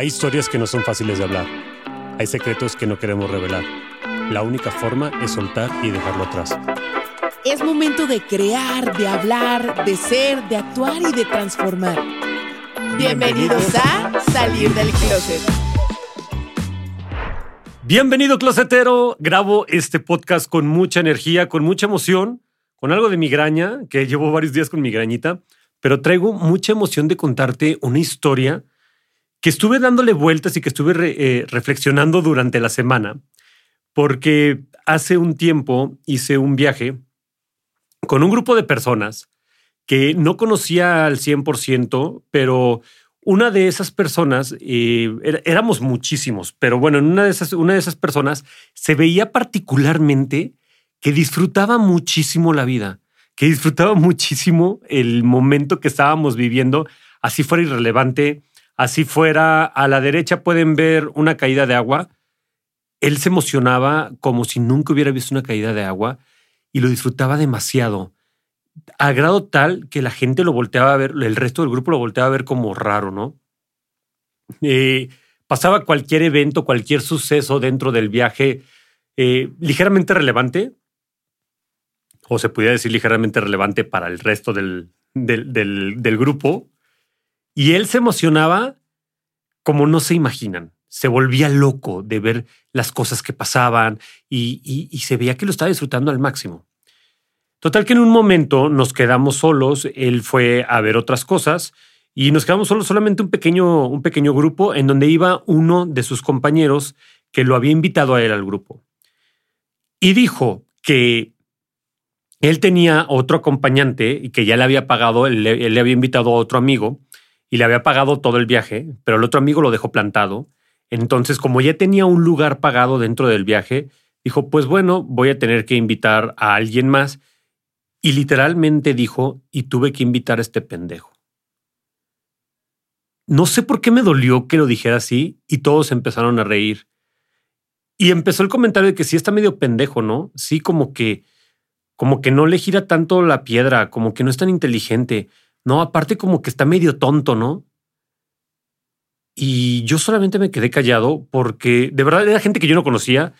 Hay 0.00 0.06
historias 0.06 0.48
que 0.48 0.56
no 0.56 0.66
son 0.66 0.82
fáciles 0.82 1.18
de 1.18 1.24
hablar. 1.24 1.46
Hay 2.18 2.26
secretos 2.26 2.74
que 2.74 2.86
no 2.86 2.98
queremos 2.98 3.30
revelar. 3.30 3.62
La 4.30 4.40
única 4.40 4.70
forma 4.70 5.12
es 5.22 5.32
soltar 5.32 5.70
y 5.84 5.90
dejarlo 5.90 6.24
atrás. 6.24 6.58
Es 7.44 7.62
momento 7.62 8.06
de 8.06 8.22
crear, 8.22 8.96
de 8.96 9.06
hablar, 9.06 9.84
de 9.84 9.96
ser, 9.96 10.42
de 10.48 10.56
actuar 10.56 11.02
y 11.02 11.12
de 11.12 11.26
transformar. 11.26 12.02
Bienvenidos 12.96 13.74
a 13.74 14.18
Salir 14.32 14.72
del 14.72 14.88
Closet. 14.88 15.42
Bienvenido, 17.82 18.38
closetero. 18.38 19.18
Grabo 19.20 19.66
este 19.66 20.00
podcast 20.00 20.48
con 20.48 20.66
mucha 20.66 21.00
energía, 21.00 21.50
con 21.50 21.62
mucha 21.62 21.84
emoción, 21.84 22.40
con 22.76 22.90
algo 22.90 23.10
de 23.10 23.18
migraña, 23.18 23.80
que 23.90 24.06
llevo 24.06 24.32
varios 24.32 24.54
días 24.54 24.70
con 24.70 24.80
migrañita, 24.80 25.42
pero 25.78 26.00
traigo 26.00 26.32
mucha 26.32 26.72
emoción 26.72 27.06
de 27.06 27.18
contarte 27.18 27.76
una 27.82 27.98
historia 27.98 28.64
que 29.40 29.50
estuve 29.50 29.78
dándole 29.78 30.12
vueltas 30.12 30.56
y 30.56 30.60
que 30.60 30.68
estuve 30.68 30.94
eh, 30.98 31.46
reflexionando 31.48 32.22
durante 32.22 32.60
la 32.60 32.68
semana, 32.68 33.20
porque 33.92 34.60
hace 34.86 35.16
un 35.16 35.36
tiempo 35.36 35.98
hice 36.06 36.38
un 36.38 36.56
viaje 36.56 36.98
con 38.06 38.22
un 38.22 38.30
grupo 38.30 38.54
de 38.54 38.62
personas 38.62 39.28
que 39.86 40.14
no 40.14 40.36
conocía 40.36 41.06
al 41.06 41.18
100%, 41.18 42.22
pero 42.30 42.82
una 43.22 43.50
de 43.50 43.68
esas 43.68 43.90
personas, 43.90 44.54
eh, 44.60 45.12
éramos 45.44 45.80
muchísimos, 45.80 46.52
pero 46.52 46.78
bueno, 46.78 46.98
en 46.98 47.06
una 47.06 47.24
de, 47.24 47.30
esas, 47.30 47.52
una 47.52 47.74
de 47.74 47.78
esas 47.78 47.96
personas 47.96 48.44
se 48.74 48.94
veía 48.94 49.32
particularmente 49.32 50.54
que 51.00 51.12
disfrutaba 51.12 51.78
muchísimo 51.78 52.52
la 52.52 52.64
vida, 52.64 53.00
que 53.34 53.46
disfrutaba 53.46 53.94
muchísimo 53.94 54.80
el 54.88 55.24
momento 55.24 55.80
que 55.80 55.88
estábamos 55.88 56.36
viviendo, 56.36 56.86
así 57.20 57.42
fuera 57.42 57.64
irrelevante 57.64 58.42
así 58.80 59.04
fuera, 59.04 59.66
a 59.66 59.88
la 59.88 60.00
derecha 60.00 60.42
pueden 60.42 60.74
ver 60.74 61.08
una 61.14 61.36
caída 61.36 61.66
de 61.66 61.74
agua. 61.74 62.08
Él 63.02 63.18
se 63.18 63.28
emocionaba 63.28 64.12
como 64.20 64.46
si 64.46 64.58
nunca 64.58 64.94
hubiera 64.94 65.10
visto 65.10 65.34
una 65.34 65.42
caída 65.42 65.74
de 65.74 65.84
agua 65.84 66.18
y 66.72 66.80
lo 66.80 66.88
disfrutaba 66.88 67.36
demasiado, 67.36 68.14
a 68.98 69.12
grado 69.12 69.44
tal 69.44 69.90
que 69.90 70.00
la 70.00 70.10
gente 70.10 70.44
lo 70.44 70.54
volteaba 70.54 70.94
a 70.94 70.96
ver, 70.96 71.10
el 71.10 71.36
resto 71.36 71.60
del 71.60 71.70
grupo 71.70 71.90
lo 71.90 71.98
volteaba 71.98 72.28
a 72.28 72.32
ver 72.32 72.44
como 72.44 72.72
raro, 72.72 73.10
¿no? 73.10 73.38
Eh, 74.62 75.10
pasaba 75.46 75.84
cualquier 75.84 76.22
evento, 76.22 76.64
cualquier 76.64 77.02
suceso 77.02 77.60
dentro 77.60 77.92
del 77.92 78.08
viaje 78.08 78.62
eh, 79.18 79.52
ligeramente 79.58 80.14
relevante, 80.14 80.72
o 82.30 82.38
se 82.38 82.48
podría 82.48 82.72
decir 82.72 82.92
ligeramente 82.92 83.40
relevante 83.40 83.84
para 83.84 84.06
el 84.06 84.20
resto 84.20 84.54
del, 84.54 84.94
del 85.12 86.16
grupo, 86.16 86.70
y 87.60 87.74
él 87.74 87.86
se 87.86 87.98
emocionaba 87.98 88.76
como 89.62 89.86
no 89.86 90.00
se 90.00 90.14
imaginan. 90.14 90.72
Se 90.88 91.08
volvía 91.08 91.50
loco 91.50 92.02
de 92.02 92.18
ver 92.18 92.46
las 92.72 92.90
cosas 92.90 93.22
que 93.22 93.34
pasaban 93.34 93.98
y, 94.30 94.88
se 95.04 95.18
veía 95.18 95.36
que 95.36 95.44
lo 95.44 95.50
estaba 95.50 95.68
disfrutando 95.68 96.10
al 96.10 96.18
máximo. 96.18 96.66
Total 97.58 97.84
que 97.84 97.92
en 97.92 97.98
un 97.98 98.08
momento 98.08 98.70
nos 98.70 98.94
quedamos 98.94 99.36
solos, 99.36 99.86
él 99.94 100.22
fue 100.22 100.64
a 100.70 100.80
ver 100.80 100.96
otras 100.96 101.26
cosas 101.26 101.74
y 102.14 102.30
nos 102.30 102.46
quedamos 102.46 102.68
solos 102.68 102.86
solamente 102.86 103.22
un 103.22 103.28
pequeño, 103.28 103.88
un 103.88 104.00
pequeño 104.00 104.32
grupo 104.32 104.74
en 104.74 104.86
donde 104.86 105.08
iba 105.08 105.42
uno 105.44 105.84
de 105.84 106.02
sus 106.02 106.22
compañeros 106.22 106.94
que 107.30 107.44
lo 107.44 107.56
había 107.56 107.72
invitado 107.72 108.14
a 108.14 108.22
él 108.22 108.32
al 108.32 108.46
grupo. 108.46 108.82
Y 110.00 110.14
dijo 110.14 110.64
que 110.82 111.34
él 112.40 112.58
tenía 112.58 113.04
otro 113.10 113.36
acompañante 113.36 114.12
y 114.12 114.30
que 114.30 114.46
ya 114.46 114.56
le 114.56 114.64
había 114.64 114.86
pagado, 114.86 115.26
él 115.26 115.42
le 115.42 115.78
había 115.80 115.92
invitado 115.92 116.30
a 116.30 116.36
otro 116.36 116.56
amigo 116.56 117.00
y 117.50 117.56
le 117.56 117.64
había 117.64 117.82
pagado 117.82 118.20
todo 118.20 118.36
el 118.36 118.46
viaje, 118.46 118.94
pero 119.04 119.18
el 119.18 119.24
otro 119.24 119.38
amigo 119.38 119.60
lo 119.60 119.72
dejó 119.72 119.90
plantado. 119.90 120.48
Entonces, 120.88 121.38
como 121.38 121.60
ya 121.60 121.76
tenía 121.76 122.06
un 122.06 122.22
lugar 122.22 122.60
pagado 122.60 122.98
dentro 122.98 123.26
del 123.28 123.44
viaje, 123.44 123.90
dijo, 124.24 124.48
pues 124.48 124.66
bueno, 124.66 125.02
voy 125.02 125.30
a 125.30 125.38
tener 125.38 125.64
que 125.64 125.74
invitar 125.74 126.34
a 126.38 126.54
alguien 126.54 126.88
más. 126.88 127.20
Y 128.00 128.12
literalmente 128.12 128.94
dijo, 128.94 129.42
y 129.50 129.64
tuve 129.64 129.92
que 129.92 130.04
invitar 130.04 130.38
a 130.38 130.42
este 130.42 130.60
pendejo. 130.60 131.12
No 133.26 133.46
sé 133.46 133.62
por 133.62 133.80
qué 133.80 133.90
me 133.90 134.02
dolió 134.02 134.48
que 134.48 134.56
lo 134.56 134.66
dijera 134.66 134.96
así 134.96 135.40
y 135.46 135.58
todos 135.58 135.92
empezaron 135.92 136.38
a 136.38 136.44
reír. 136.44 136.88
Y 137.98 138.10
empezó 138.10 138.42
el 138.42 138.48
comentario 138.48 138.88
de 138.88 138.94
que 138.94 139.04
sí 139.04 139.16
está 139.16 139.30
medio 139.30 139.58
pendejo, 139.58 140.02
¿no? 140.02 140.32
Sí, 140.34 140.60
como 140.60 140.92
que, 140.92 141.24
como 141.96 142.22
que 142.22 142.30
no 142.30 142.46
le 142.46 142.58
gira 142.58 142.86
tanto 142.86 143.22
la 143.22 143.44
piedra, 143.44 143.90
como 143.90 144.14
que 144.14 144.24
no 144.24 144.30
es 144.30 144.36
tan 144.36 144.48
inteligente. 144.48 145.28
No, 145.64 145.80
aparte 145.80 146.16
como 146.16 146.42
que 146.42 146.50
está 146.50 146.64
medio 146.64 146.98
tonto, 146.98 147.34
¿no? 147.34 147.64
Y 149.34 149.84
yo 149.84 149.98
solamente 149.98 150.38
me 150.38 150.50
quedé 150.50 150.70
callado 150.70 151.26
porque 151.30 151.90
de 151.92 152.04
verdad 152.04 152.28
era 152.28 152.40
gente 152.40 152.60
que 152.60 152.66
yo 152.66 152.74
no 152.74 152.84
conocía. 152.84 153.32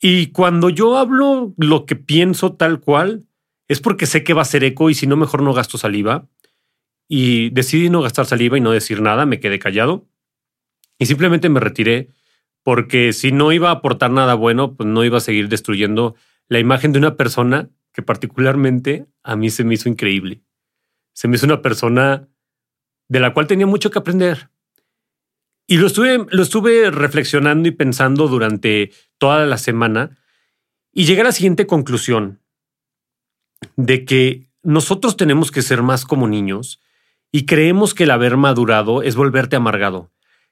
Y 0.00 0.28
cuando 0.28 0.68
yo 0.68 0.98
hablo 0.98 1.54
lo 1.56 1.86
que 1.86 1.96
pienso 1.96 2.54
tal 2.54 2.80
cual, 2.80 3.26
es 3.68 3.80
porque 3.80 4.06
sé 4.06 4.24
que 4.24 4.34
va 4.34 4.42
a 4.42 4.46
ser 4.46 4.64
eco 4.64 4.90
y 4.90 4.94
si 4.94 5.06
no, 5.06 5.16
mejor 5.16 5.42
no 5.42 5.52
gasto 5.54 5.78
saliva. 5.78 6.28
Y 7.08 7.50
decidí 7.50 7.90
no 7.90 8.02
gastar 8.02 8.26
saliva 8.26 8.56
y 8.56 8.60
no 8.60 8.70
decir 8.72 9.00
nada, 9.00 9.26
me 9.26 9.38
quedé 9.38 9.58
callado. 9.58 10.08
Y 10.98 11.06
simplemente 11.06 11.48
me 11.48 11.60
retiré 11.60 12.08
porque 12.64 13.12
si 13.12 13.32
no 13.32 13.52
iba 13.52 13.68
a 13.68 13.74
aportar 13.74 14.10
nada 14.10 14.34
bueno, 14.34 14.74
pues 14.74 14.88
no 14.88 15.04
iba 15.04 15.18
a 15.18 15.20
seguir 15.20 15.48
destruyendo 15.48 16.14
la 16.48 16.58
imagen 16.58 16.92
de 16.92 16.98
una 16.98 17.16
persona 17.16 17.70
que 17.92 18.02
particularmente 18.02 19.06
a 19.22 19.36
mí 19.36 19.50
se 19.50 19.64
me 19.64 19.74
hizo 19.74 19.88
increíble 19.88 20.42
se 21.12 21.28
me 21.28 21.36
hizo 21.36 21.46
una 21.46 21.62
persona 21.62 22.28
de 23.08 23.20
la 23.20 23.32
cual 23.34 23.46
tenía 23.46 23.66
mucho 23.66 23.90
que 23.90 23.98
aprender. 23.98 24.50
Y 25.66 25.76
lo 25.76 25.86
estuve, 25.86 26.26
lo 26.30 26.42
estuve 26.42 26.90
reflexionando 26.90 27.68
y 27.68 27.72
pensando 27.72 28.28
durante 28.28 28.92
toda 29.18 29.46
la 29.46 29.58
semana 29.58 30.18
y 30.92 31.04
llegué 31.04 31.22
a 31.22 31.24
la 31.24 31.32
siguiente 31.32 31.66
conclusión 31.66 32.40
de 33.76 34.04
que 34.04 34.48
nosotros 34.62 35.16
tenemos 35.16 35.50
que 35.50 35.62
ser 35.62 35.82
más 35.82 36.04
como 36.04 36.28
niños 36.28 36.80
y 37.30 37.46
creemos 37.46 37.94
que 37.94 38.04
el 38.04 38.10
haber 38.10 38.36
madurado 38.36 39.02
es 39.02 39.16
volverte 39.16 39.56
amargado. 39.56 40.10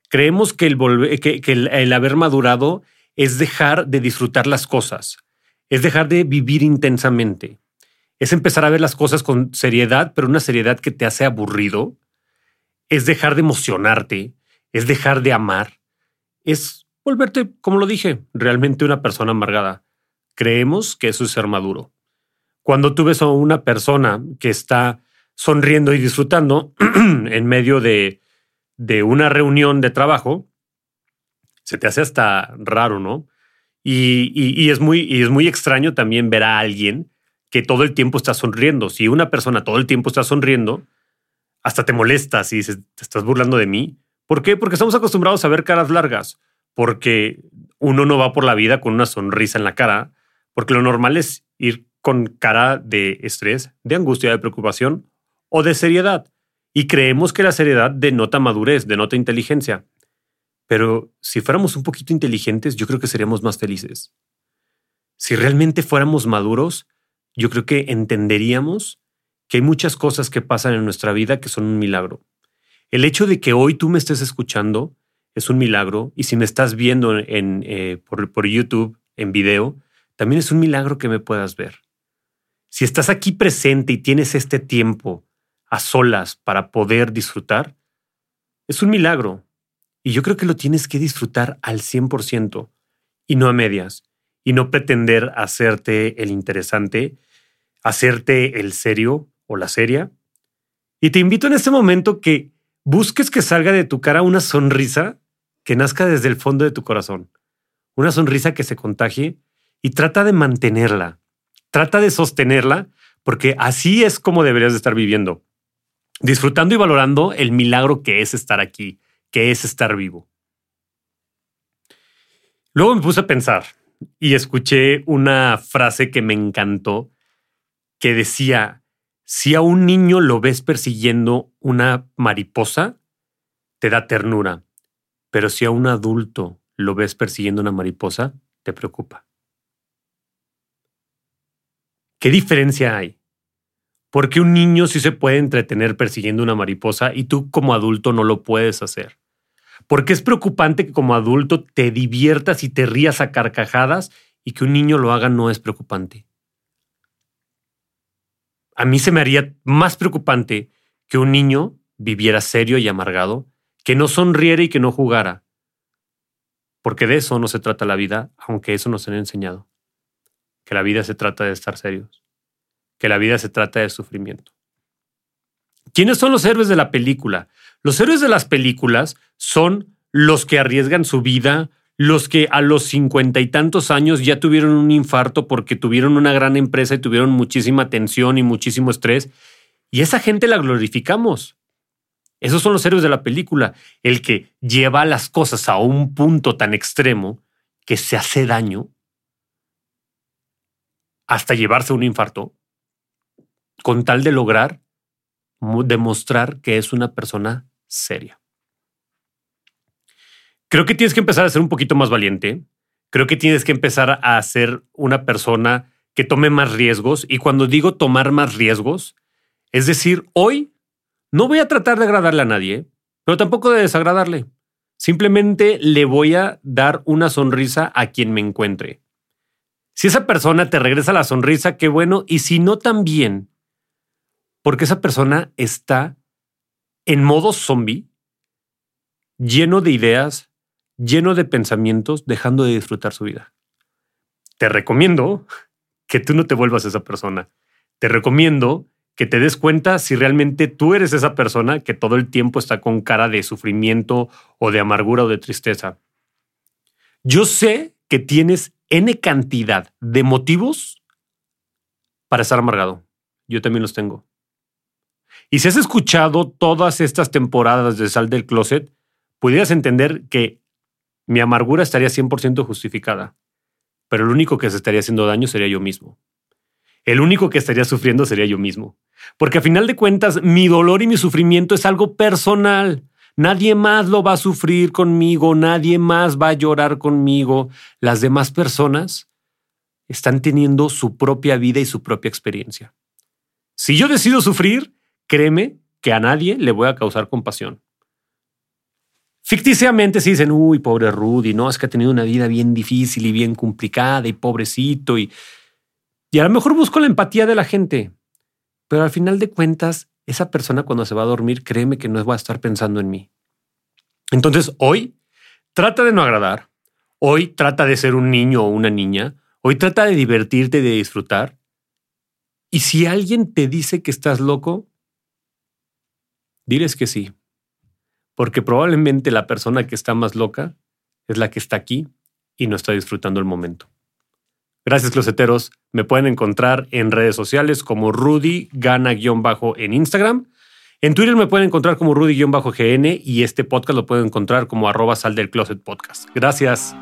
Creemos 0.08 0.52
que 0.52 0.66
el, 0.66 1.20
que, 1.20 1.40
el 1.44 1.92
haber 1.92 2.16
madurado 2.16 2.82
es 3.16 3.38
dejar 3.38 3.86
de 3.86 4.00
disfrutar 4.00 4.46
las 4.46 4.66
cosas, 4.66 5.18
es 5.68 5.82
dejar 5.82 6.08
de 6.08 6.24
vivir 6.24 6.62
intensamente 6.62 7.59
es 8.20 8.34
empezar 8.34 8.64
a 8.64 8.70
ver 8.70 8.80
las 8.80 8.94
cosas 8.94 9.22
con 9.22 9.52
seriedad, 9.54 10.12
pero 10.14 10.28
una 10.28 10.40
seriedad 10.40 10.78
que 10.78 10.90
te 10.90 11.06
hace 11.06 11.24
aburrido. 11.24 11.96
Es 12.90 13.06
dejar 13.06 13.34
de 13.34 13.40
emocionarte, 13.40 14.34
es 14.72 14.86
dejar 14.86 15.22
de 15.22 15.32
amar, 15.32 15.80
es 16.44 16.86
volverte, 17.04 17.50
como 17.60 17.78
lo 17.78 17.86
dije, 17.86 18.24
realmente 18.34 18.84
una 18.84 19.00
persona 19.00 19.30
amargada. 19.30 19.84
Creemos 20.34 20.96
que 20.96 21.08
eso 21.08 21.24
es 21.24 21.30
ser 21.30 21.46
maduro. 21.46 21.92
Cuando 22.62 22.94
tú 22.94 23.04
ves 23.04 23.22
a 23.22 23.28
una 23.28 23.64
persona 23.64 24.22
que 24.38 24.50
está 24.50 25.00
sonriendo 25.34 25.94
y 25.94 25.98
disfrutando 25.98 26.74
en 26.78 27.46
medio 27.46 27.80
de, 27.80 28.20
de 28.76 29.02
una 29.02 29.28
reunión 29.28 29.80
de 29.80 29.90
trabajo, 29.90 30.48
se 31.62 31.78
te 31.78 31.86
hace 31.86 32.00
hasta 32.00 32.54
raro, 32.58 33.00
¿no? 33.00 33.28
Y, 33.82 34.32
y, 34.34 34.68
es 34.68 34.78
muy, 34.78 35.00
y 35.00 35.22
es 35.22 35.30
muy 35.30 35.48
extraño 35.48 35.94
también 35.94 36.28
ver 36.28 36.42
a 36.42 36.58
alguien 36.58 37.09
que 37.50 37.62
todo 37.62 37.82
el 37.82 37.94
tiempo 37.94 38.18
está 38.18 38.32
sonriendo. 38.34 38.90
Si 38.90 39.08
una 39.08 39.30
persona 39.30 39.64
todo 39.64 39.76
el 39.76 39.86
tiempo 39.86 40.08
está 40.08 40.24
sonriendo, 40.24 40.82
hasta 41.62 41.84
te 41.84 41.92
molestas 41.92 42.52
y 42.52 42.56
dices, 42.56 42.78
te 42.94 43.02
estás 43.02 43.24
burlando 43.24 43.56
de 43.56 43.66
mí. 43.66 43.98
¿Por 44.26 44.42
qué? 44.42 44.56
Porque 44.56 44.76
estamos 44.76 44.94
acostumbrados 44.94 45.44
a 45.44 45.48
ver 45.48 45.64
caras 45.64 45.90
largas, 45.90 46.38
porque 46.74 47.42
uno 47.78 48.06
no 48.06 48.16
va 48.18 48.32
por 48.32 48.44
la 48.44 48.54
vida 48.54 48.80
con 48.80 48.94
una 48.94 49.06
sonrisa 49.06 49.58
en 49.58 49.64
la 49.64 49.74
cara, 49.74 50.12
porque 50.54 50.74
lo 50.74 50.82
normal 50.82 51.16
es 51.16 51.44
ir 51.58 51.86
con 52.00 52.26
cara 52.26 52.78
de 52.78 53.18
estrés, 53.22 53.72
de 53.82 53.96
angustia, 53.96 54.30
de 54.30 54.38
preocupación 54.38 55.10
o 55.48 55.62
de 55.62 55.74
seriedad. 55.74 56.32
Y 56.72 56.86
creemos 56.86 57.32
que 57.32 57.42
la 57.42 57.52
seriedad 57.52 57.90
denota 57.90 58.38
madurez, 58.38 58.86
denota 58.86 59.16
inteligencia. 59.16 59.84
Pero 60.66 61.12
si 61.20 61.40
fuéramos 61.40 61.74
un 61.74 61.82
poquito 61.82 62.12
inteligentes, 62.12 62.76
yo 62.76 62.86
creo 62.86 63.00
que 63.00 63.08
seríamos 63.08 63.42
más 63.42 63.58
felices. 63.58 64.14
Si 65.16 65.34
realmente 65.34 65.82
fuéramos 65.82 66.28
maduros, 66.28 66.86
yo 67.40 67.50
creo 67.50 67.66
que 67.66 67.86
entenderíamos 67.88 69.00
que 69.48 69.56
hay 69.56 69.62
muchas 69.62 69.96
cosas 69.96 70.30
que 70.30 70.42
pasan 70.42 70.74
en 70.74 70.84
nuestra 70.84 71.12
vida 71.12 71.40
que 71.40 71.48
son 71.48 71.64
un 71.64 71.78
milagro. 71.78 72.20
El 72.90 73.04
hecho 73.04 73.26
de 73.26 73.40
que 73.40 73.52
hoy 73.52 73.74
tú 73.74 73.88
me 73.88 73.98
estés 73.98 74.20
escuchando 74.20 74.94
es 75.34 75.48
un 75.48 75.58
milagro 75.58 76.12
y 76.14 76.24
si 76.24 76.36
me 76.36 76.44
estás 76.44 76.74
viendo 76.74 77.18
en, 77.18 77.64
eh, 77.66 77.98
por, 78.04 78.30
por 78.30 78.46
YouTube 78.46 78.98
en 79.16 79.32
video, 79.32 79.76
también 80.16 80.38
es 80.38 80.52
un 80.52 80.60
milagro 80.60 80.98
que 80.98 81.08
me 81.08 81.18
puedas 81.18 81.56
ver. 81.56 81.80
Si 82.68 82.84
estás 82.84 83.08
aquí 83.08 83.32
presente 83.32 83.92
y 83.94 83.98
tienes 83.98 84.34
este 84.34 84.58
tiempo 84.58 85.24
a 85.66 85.80
solas 85.80 86.36
para 86.36 86.70
poder 86.70 87.12
disfrutar, 87.12 87.74
es 88.68 88.82
un 88.82 88.90
milagro. 88.90 89.44
Y 90.02 90.12
yo 90.12 90.22
creo 90.22 90.36
que 90.36 90.46
lo 90.46 90.56
tienes 90.56 90.88
que 90.88 90.98
disfrutar 90.98 91.58
al 91.62 91.80
100% 91.80 92.68
y 93.26 93.36
no 93.36 93.48
a 93.48 93.52
medias 93.52 94.04
y 94.44 94.52
no 94.52 94.70
pretender 94.70 95.32
hacerte 95.36 96.22
el 96.22 96.30
interesante, 96.30 97.16
hacerte 97.82 98.60
el 98.60 98.72
serio 98.72 99.28
o 99.46 99.56
la 99.56 99.68
seria. 99.68 100.10
Y 101.00 101.10
te 101.10 101.18
invito 101.18 101.46
en 101.46 101.54
este 101.54 101.70
momento 101.70 102.20
que 102.20 102.52
busques 102.84 103.30
que 103.30 103.42
salga 103.42 103.72
de 103.72 103.84
tu 103.84 104.00
cara 104.00 104.22
una 104.22 104.40
sonrisa 104.40 105.18
que 105.64 105.76
nazca 105.76 106.06
desde 106.06 106.28
el 106.28 106.36
fondo 106.36 106.64
de 106.64 106.70
tu 106.70 106.82
corazón. 106.82 107.30
Una 107.96 108.12
sonrisa 108.12 108.54
que 108.54 108.64
se 108.64 108.76
contagie 108.76 109.38
y 109.82 109.90
trata 109.90 110.24
de 110.24 110.32
mantenerla. 110.32 111.20
Trata 111.70 112.00
de 112.00 112.10
sostenerla 112.10 112.88
porque 113.22 113.54
así 113.58 114.04
es 114.04 114.18
como 114.18 114.44
deberías 114.44 114.72
de 114.72 114.76
estar 114.76 114.94
viviendo. 114.94 115.44
Disfrutando 116.20 116.74
y 116.74 116.78
valorando 116.78 117.32
el 117.32 117.52
milagro 117.52 118.02
que 118.02 118.20
es 118.20 118.34
estar 118.34 118.60
aquí, 118.60 119.00
que 119.30 119.50
es 119.50 119.64
estar 119.64 119.96
vivo. 119.96 120.28
Luego 122.72 122.94
me 122.94 123.02
puse 123.02 123.20
a 123.20 123.26
pensar 123.26 123.64
y 124.18 124.34
escuché 124.34 125.02
una 125.06 125.58
frase 125.58 126.10
que 126.10 126.22
me 126.22 126.34
encantó 126.34 127.10
que 128.00 128.14
decía, 128.14 128.82
si 129.24 129.54
a 129.54 129.60
un 129.60 129.86
niño 129.86 130.20
lo 130.20 130.40
ves 130.40 130.62
persiguiendo 130.62 131.52
una 131.60 132.10
mariposa, 132.16 132.98
te 133.78 133.90
da 133.90 134.06
ternura, 134.06 134.64
pero 135.30 135.50
si 135.50 135.66
a 135.66 135.70
un 135.70 135.86
adulto 135.86 136.60
lo 136.76 136.94
ves 136.94 137.14
persiguiendo 137.14 137.60
una 137.60 137.72
mariposa, 137.72 138.34
te 138.62 138.72
preocupa. 138.72 139.26
¿Qué 142.18 142.30
diferencia 142.30 142.96
hay? 142.96 143.20
Porque 144.10 144.40
un 144.40 144.54
niño 144.54 144.86
sí 144.86 144.98
se 144.98 145.12
puede 145.12 145.36
entretener 145.36 145.96
persiguiendo 145.96 146.42
una 146.42 146.54
mariposa 146.54 147.12
y 147.14 147.24
tú 147.24 147.50
como 147.50 147.74
adulto 147.74 148.12
no 148.12 148.24
lo 148.24 148.42
puedes 148.42 148.82
hacer. 148.82 149.18
Porque 149.86 150.14
es 150.14 150.22
preocupante 150.22 150.86
que 150.86 150.92
como 150.92 151.14
adulto 151.14 151.64
te 151.64 151.90
diviertas 151.90 152.64
y 152.64 152.70
te 152.70 152.86
rías 152.86 153.20
a 153.20 153.30
carcajadas 153.30 154.10
y 154.42 154.52
que 154.52 154.64
un 154.64 154.72
niño 154.72 154.98
lo 154.98 155.12
haga 155.12 155.28
no 155.28 155.50
es 155.50 155.60
preocupante. 155.60 156.26
A 158.76 158.84
mí 158.84 158.98
se 158.98 159.12
me 159.12 159.20
haría 159.20 159.54
más 159.64 159.96
preocupante 159.96 160.70
que 161.08 161.18
un 161.18 161.32
niño 161.32 161.78
viviera 161.96 162.40
serio 162.40 162.78
y 162.78 162.88
amargado, 162.88 163.46
que 163.84 163.94
no 163.94 164.08
sonriera 164.08 164.62
y 164.62 164.68
que 164.68 164.80
no 164.80 164.92
jugara. 164.92 165.44
Porque 166.82 167.06
de 167.06 167.16
eso 167.16 167.38
no 167.38 167.48
se 167.48 167.58
trata 167.58 167.84
la 167.84 167.96
vida, 167.96 168.30
aunque 168.38 168.74
eso 168.74 168.88
nos 168.88 169.06
han 169.08 169.14
enseñado. 169.14 169.68
Que 170.64 170.74
la 170.74 170.82
vida 170.82 171.04
se 171.04 171.14
trata 171.14 171.44
de 171.44 171.52
estar 171.52 171.76
serios. 171.76 172.24
Que 172.98 173.08
la 173.08 173.18
vida 173.18 173.38
se 173.38 173.48
trata 173.48 173.80
de 173.80 173.90
sufrimiento. 173.90 174.52
¿Quiénes 175.92 176.18
son 176.18 176.32
los 176.32 176.44
héroes 176.44 176.68
de 176.68 176.76
la 176.76 176.90
película? 176.90 177.48
Los 177.82 178.00
héroes 178.00 178.20
de 178.20 178.28
las 178.28 178.44
películas 178.44 179.16
son 179.36 179.96
los 180.12 180.46
que 180.46 180.58
arriesgan 180.58 181.04
su 181.04 181.22
vida, 181.22 181.70
los 182.02 182.30
que 182.30 182.48
a 182.50 182.62
los 182.62 182.84
cincuenta 182.84 183.40
y 183.40 183.48
tantos 183.48 183.90
años 183.90 184.24
ya 184.24 184.40
tuvieron 184.40 184.70
un 184.70 184.90
infarto 184.90 185.46
porque 185.46 185.76
tuvieron 185.76 186.16
una 186.16 186.32
gran 186.32 186.56
empresa 186.56 186.94
y 186.94 186.98
tuvieron 186.98 187.28
muchísima 187.28 187.90
tensión 187.90 188.38
y 188.38 188.42
muchísimo 188.42 188.90
estrés. 188.90 189.28
Y 189.90 190.00
esa 190.00 190.18
gente 190.18 190.48
la 190.48 190.56
glorificamos. 190.56 191.58
Esos 192.40 192.62
son 192.62 192.72
los 192.72 192.86
héroes 192.86 193.02
de 193.02 193.10
la 193.10 193.22
película. 193.22 193.74
El 194.02 194.22
que 194.22 194.50
lleva 194.62 195.04
las 195.04 195.28
cosas 195.28 195.68
a 195.68 195.76
un 195.76 196.14
punto 196.14 196.56
tan 196.56 196.72
extremo 196.72 197.42
que 197.84 197.98
se 197.98 198.16
hace 198.16 198.46
daño 198.46 198.88
hasta 201.26 201.54
llevarse 201.54 201.92
un 201.92 202.02
infarto 202.02 202.56
con 203.82 204.06
tal 204.06 204.24
de 204.24 204.32
lograr 204.32 204.80
demostrar 205.84 206.62
que 206.62 206.78
es 206.78 206.94
una 206.94 207.12
persona 207.12 207.68
seria. 207.86 208.39
Creo 210.70 210.86
que 210.86 210.94
tienes 210.94 211.14
que 211.14 211.20
empezar 211.20 211.44
a 211.44 211.50
ser 211.50 211.60
un 211.60 211.68
poquito 211.68 211.96
más 211.96 212.10
valiente. 212.10 212.64
Creo 213.10 213.26
que 213.26 213.36
tienes 213.36 213.64
que 213.64 213.72
empezar 213.72 214.20
a 214.22 214.40
ser 214.40 214.84
una 214.92 215.26
persona 215.26 215.92
que 216.14 216.22
tome 216.22 216.48
más 216.48 216.72
riesgos. 216.72 217.26
Y 217.28 217.38
cuando 217.38 217.66
digo 217.66 217.96
tomar 217.96 218.30
más 218.30 218.54
riesgos, 218.54 219.16
es 219.72 219.86
decir, 219.86 220.30
hoy 220.32 220.72
no 221.32 221.48
voy 221.48 221.58
a 221.58 221.66
tratar 221.66 221.98
de 221.98 222.04
agradarle 222.04 222.42
a 222.42 222.46
nadie, 222.46 222.86
pero 223.24 223.36
tampoco 223.36 223.70
de 223.70 223.82
desagradarle. 223.82 224.46
Simplemente 224.96 225.78
le 225.80 226.04
voy 226.04 226.36
a 226.36 226.60
dar 226.62 227.02
una 227.04 227.30
sonrisa 227.30 227.90
a 227.94 228.12
quien 228.12 228.32
me 228.32 228.40
encuentre. 228.40 229.02
Si 229.94 230.06
esa 230.06 230.26
persona 230.26 230.70
te 230.70 230.78
regresa 230.78 231.12
la 231.12 231.24
sonrisa, 231.24 231.76
qué 231.76 231.88
bueno. 231.88 232.24
Y 232.28 232.40
si 232.40 232.60
no, 232.60 232.78
también. 232.78 233.50
Porque 234.62 234.84
esa 234.84 235.00
persona 235.00 235.52
está 235.56 236.16
en 237.06 237.24
modo 237.24 237.52
zombie, 237.52 238.08
lleno 239.38 239.80
de 239.80 239.90
ideas, 239.90 240.49
lleno 241.00 241.34
de 241.34 241.44
pensamientos, 241.44 242.26
dejando 242.26 242.64
de 242.64 242.74
disfrutar 242.74 243.12
su 243.12 243.24
vida. 243.24 243.52
Te 244.58 244.68
recomiendo 244.68 245.46
que 246.06 246.20
tú 246.20 246.34
no 246.34 246.46
te 246.46 246.54
vuelvas 246.54 246.84
esa 246.84 247.00
persona. 247.00 247.48
Te 247.98 248.08
recomiendo 248.08 248.86
que 249.16 249.26
te 249.26 249.38
des 249.38 249.56
cuenta 249.56 249.98
si 249.98 250.14
realmente 250.14 250.68
tú 250.68 250.94
eres 250.94 251.12
esa 251.12 251.34
persona 251.34 251.80
que 251.80 251.94
todo 251.94 252.16
el 252.16 252.30
tiempo 252.30 252.58
está 252.58 252.80
con 252.80 253.00
cara 253.00 253.28
de 253.28 253.42
sufrimiento 253.42 254.28
o 254.58 254.70
de 254.70 254.80
amargura 254.80 255.24
o 255.24 255.28
de 255.28 255.38
tristeza. 255.38 255.98
Yo 257.22 257.44
sé 257.44 257.94
que 258.08 258.18
tienes 258.18 258.72
N 258.88 259.20
cantidad 259.20 259.92
de 260.00 260.22
motivos 260.22 261.02
para 262.28 262.42
estar 262.42 262.58
amargado. 262.58 263.04
Yo 263.48 263.60
también 263.62 263.82
los 263.82 263.92
tengo. 263.92 264.26
Y 265.50 265.60
si 265.60 265.68
has 265.68 265.76
escuchado 265.76 266.50
todas 266.50 267.00
estas 267.00 267.30
temporadas 267.30 267.98
de 267.98 268.08
Sal 268.08 268.28
del 268.28 268.46
Closet, 268.46 268.92
pudieras 269.38 269.70
entender 269.70 270.24
que 270.28 270.59
mi 271.30 271.38
amargura 271.38 271.84
estaría 271.84 272.08
100% 272.08 272.66
justificada, 272.66 273.36
pero 274.08 274.24
el 274.24 274.30
único 274.30 274.58
que 274.58 274.68
se 274.68 274.76
estaría 274.76 274.98
haciendo 274.98 275.26
daño 275.26 275.46
sería 275.46 275.68
yo 275.68 275.78
mismo. 275.78 276.18
El 277.04 277.20
único 277.20 277.50
que 277.50 277.58
estaría 277.58 277.84
sufriendo 277.84 278.26
sería 278.26 278.46
yo 278.46 278.58
mismo. 278.58 278.98
Porque 279.38 279.58
a 279.58 279.62
final 279.62 279.86
de 279.86 279.94
cuentas, 279.94 280.42
mi 280.42 280.66
dolor 280.66 281.02
y 281.02 281.06
mi 281.06 281.16
sufrimiento 281.16 281.76
es 281.76 281.86
algo 281.86 282.16
personal. 282.16 283.04
Nadie 283.36 283.76
más 283.76 284.08
lo 284.08 284.24
va 284.24 284.32
a 284.32 284.36
sufrir 284.36 284.90
conmigo, 284.90 285.54
nadie 285.54 286.00
más 286.00 286.36
va 286.36 286.48
a 286.48 286.54
llorar 286.54 286.98
conmigo. 286.98 287.68
Las 288.00 288.20
demás 288.20 288.50
personas 288.50 289.30
están 290.08 290.42
teniendo 290.42 290.88
su 290.88 291.16
propia 291.16 291.58
vida 291.58 291.78
y 291.78 291.84
su 291.84 292.02
propia 292.02 292.28
experiencia. 292.28 292.92
Si 293.76 293.96
yo 293.96 294.08
decido 294.08 294.40
sufrir, 294.40 294.96
créeme 295.28 295.78
que 296.00 296.12
a 296.12 296.18
nadie 296.18 296.58
le 296.58 296.72
voy 296.72 296.88
a 296.88 296.96
causar 296.96 297.28
compasión. 297.28 297.80
Ficticiamente 299.50 300.20
si 300.20 300.30
dicen, 300.30 300.52
uy, 300.52 300.78
pobre 300.78 301.10
Rudy, 301.10 301.54
no, 301.54 301.68
es 301.68 301.76
que 301.76 301.86
ha 301.86 301.88
tenido 301.88 302.12
una 302.12 302.22
vida 302.22 302.46
bien 302.46 302.72
difícil 302.72 303.26
y 303.26 303.32
bien 303.32 303.56
complicada 303.56 304.28
y 304.28 304.32
pobrecito 304.32 305.18
y, 305.18 305.32
y 306.30 306.38
a 306.38 306.44
lo 306.44 306.50
mejor 306.50 306.72
busco 306.72 307.00
la 307.00 307.08
empatía 307.08 307.46
de 307.46 307.56
la 307.56 307.64
gente, 307.64 308.12
pero 308.86 309.02
al 309.02 309.10
final 309.10 309.40
de 309.40 309.50
cuentas, 309.50 310.08
esa 310.24 310.52
persona 310.52 310.84
cuando 310.84 311.04
se 311.04 311.16
va 311.16 311.22
a 311.22 311.26
dormir, 311.26 311.64
créeme 311.64 311.98
que 311.98 312.08
no 312.08 312.24
va 312.24 312.34
a 312.34 312.36
estar 312.36 312.60
pensando 312.60 313.00
en 313.00 313.10
mí. 313.10 313.28
Entonces, 314.30 314.72
hoy 314.78 315.16
trata 315.72 316.04
de 316.04 316.12
no 316.12 316.22
agradar, 316.22 316.70
hoy 317.18 317.48
trata 317.48 317.86
de 317.86 317.96
ser 317.96 318.14
un 318.14 318.30
niño 318.30 318.62
o 318.62 318.68
una 318.68 318.88
niña, 318.88 319.34
hoy 319.62 319.74
trata 319.74 320.04
de 320.04 320.14
divertirte, 320.14 320.80
de 320.80 320.90
disfrutar. 320.90 321.58
Y 322.70 322.78
si 322.78 323.04
alguien 323.04 323.52
te 323.52 323.66
dice 323.66 324.00
que 324.00 324.12
estás 324.12 324.38
loco, 324.38 324.86
Diles 326.70 326.94
que 326.94 327.08
sí, 327.08 327.32
porque 328.34 328.62
probablemente 328.62 329.30
la 329.30 329.46
persona 329.46 329.86
que 329.86 329.94
está 329.94 330.14
más 330.14 330.34
loca 330.34 330.74
es 331.28 331.36
la 331.36 331.50
que 331.50 331.58
está 331.58 331.76
aquí 331.76 332.08
y 332.56 332.66
no 332.66 332.76
está 332.76 332.92
disfrutando 332.92 333.40
el 333.40 333.46
momento. 333.46 333.86
Gracias, 334.84 335.10
closeteros. 335.12 335.72
Me 335.92 336.04
pueden 336.04 336.26
encontrar 336.26 336.88
en 336.90 337.10
redes 337.10 337.36
sociales 337.36 337.84
como 337.84 338.12
Rudy 338.12 338.68
Gana-bajo 338.72 339.76
en 339.76 339.92
Instagram. 339.92 340.46
En 341.02 341.14
Twitter 341.14 341.36
me 341.36 341.46
pueden 341.46 341.68
encontrar 341.68 341.96
como 341.96 342.14
Rudy-GN 342.14 343.20
y 343.24 343.42
este 343.42 343.64
podcast 343.64 343.96
lo 343.96 344.04
pueden 344.04 344.26
encontrar 344.26 344.66
como 344.66 344.88
arroba 344.88 345.16
sal 345.16 345.34
del 345.34 345.50
closet 345.50 345.82
podcast. 345.82 346.28
Gracias. 346.34 346.94